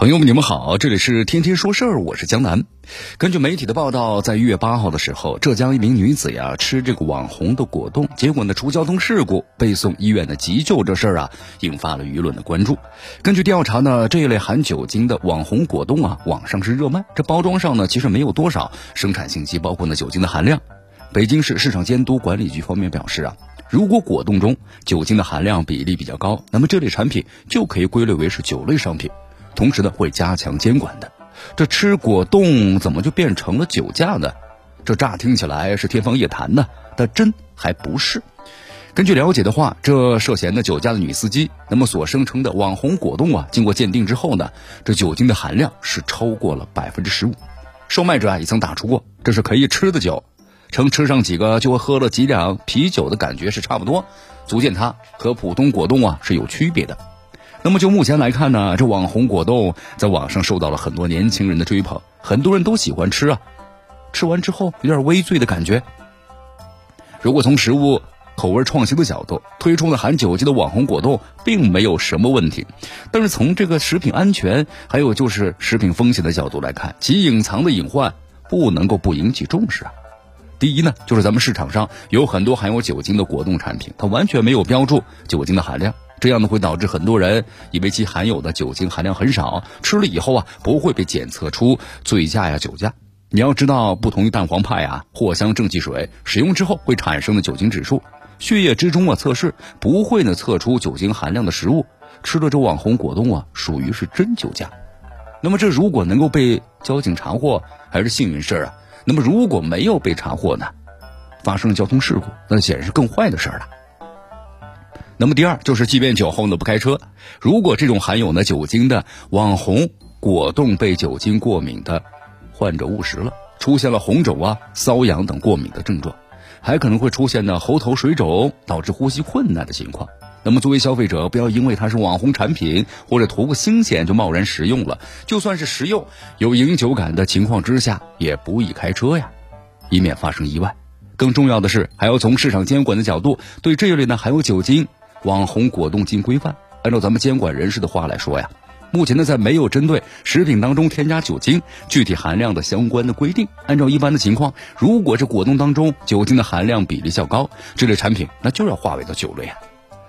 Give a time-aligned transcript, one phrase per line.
[0.00, 2.64] 朋友们，你们好，这里是天天说事儿，我是江南。
[3.18, 12.78] 根据媒体的报道，在一月八号的时候，浙江一名女子呀吃这个网红的果冻，结果呢出交通事故，被送医院的急救，这事儿啊引发了舆论的关注。
[13.20, 20.62] 根据调查呢，这一类含酒精的网红果冻啊，网上是热卖，这包装上呢其实没有多少生产信息，包括呢酒精的含量。
[21.12, 23.36] 北京市市场监督管理局方面表示啊，
[23.68, 29.10] 如果果冻中酒精的含量比例比较高，那么这类产品就可以归类为是酒类商品。
[29.54, 31.10] 同时呢，会加强监管的。
[31.56, 34.32] 这吃果冻怎么就变成了酒驾呢？
[34.84, 38.22] 这乍听起来是天方夜谭呢，但真还不是。
[38.92, 44.50] 根据了解的话，这涉嫌的酒驾的女司机，那么所声称的网红果冻啊，经过鉴定之后呢，
[44.84, 47.34] 这酒精的含量是超过了百分之十五。
[47.88, 50.24] 售卖者啊也曾打出过，这是可以吃的酒，
[50.70, 54.04] 称吃上几个就和喝了几两啤酒的感觉是差不多，
[54.46, 56.98] 足见它和普通果冻啊是有区别的。
[57.62, 63.40] 那么就目前来看呢，这网红果冻在网上受到了很多年轻人的追捧，很多人都喜欢吃啊。
[64.12, 65.82] 吃完之后有点微醉的感觉。
[67.20, 68.00] 如果从食物
[68.34, 72.66] 口味创新的角度推出了含酒精的网红果冻，并没有什么问题。
[73.10, 78.14] 但是从这个食品安全还有就是食品风险的角度来看，其隐藏的隐患
[78.48, 79.92] 不能够不引起重视啊。
[80.58, 85.94] 第一呢，就是咱们市场上有很多含有酒精的果冻产品，它完全没有标注酒精的含量。
[86.20, 92.92] 这样呢，会导致很多人以为其含有的酒精含量很少，吃了以后啊，不会被检测出醉驾呀、酒驾。
[93.30, 98.02] 你要知道，不同于蛋黄派啊、藿香正气水使用之后会产生的酒精指数，
[98.38, 101.86] 血液之中啊测试不会呢测出酒精含量的食物，
[102.22, 104.70] 吃了这网红果冻啊，属于是真酒驾。
[105.40, 108.74] 那么这如果能够被交警查获，还是幸运事儿啊。
[109.06, 110.66] 那么如果没有被查获呢，
[111.42, 113.68] 发生交通事故，那显然是更坏的事儿了。
[115.20, 116.98] 那么第二就是，即便酒后呢不开车，
[117.42, 122.02] 如果这种含有呢酒精的网红果冻被酒精过敏的
[122.54, 126.16] 患者误食了，出现了红肿啊、瘙痒等过敏的症状，
[126.62, 130.08] 还可能会出现呢喉头水肿，导致呼吸困难的情况。
[130.42, 135.00] 那么作为消费者，不要因为它是网红产品或者图个新鲜就贸然食用了。
[135.26, 136.06] 就算是食用
[136.38, 139.30] 有饮酒感的情况之下，也不宜开车呀，
[139.90, 140.74] 以免发生意外。
[141.16, 144.88] 更重要的是，还要从市场监管的角度对这一类呢含有酒精。
[145.24, 148.50] 网红果冻进规范，按照咱们监管人士的话来说呀，
[148.90, 153.46] 目前呢在没有针对食品当中添加酒精具体含量的相关的规定。
[153.66, 159.56] 按照一般的情况，如果这果冻当中酒精的含量比例较高，这类产品那就要划为到酒类啊，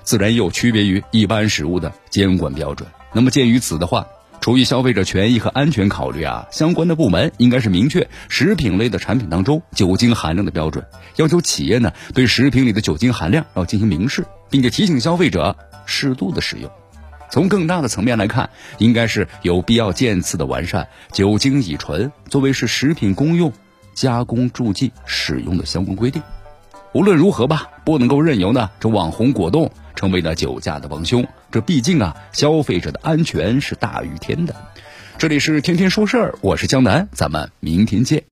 [0.03, 2.88] 自然也有区别于一般食物的监管标准。
[3.13, 4.07] 那么鉴于此的话，
[4.39, 10.85] 出于消费者权益和安全考虑啊，相关的部门应该是明确食品类的产品当中酒精含量的标准，
[11.17, 14.25] 要求企业呢对食品里的酒精含量要进行明示。
[14.51, 15.56] 并且提醒消费者
[15.88, 16.69] 适度的使用。
[17.31, 23.53] 从更大的层面来看，应该是有必要渐次的完善酒精乙醇作为是食品公用
[23.94, 26.22] 加工助剂使用的相关规定。
[26.94, 31.25] 无论如何吧，不能够任由呢这网红果冻成为了酒驾的帮凶。
[31.50, 34.53] 这毕竟啊，消费者的安全是大于天的。
[35.18, 38.23] 这里是天天说事儿，我是江南，咱们明天见。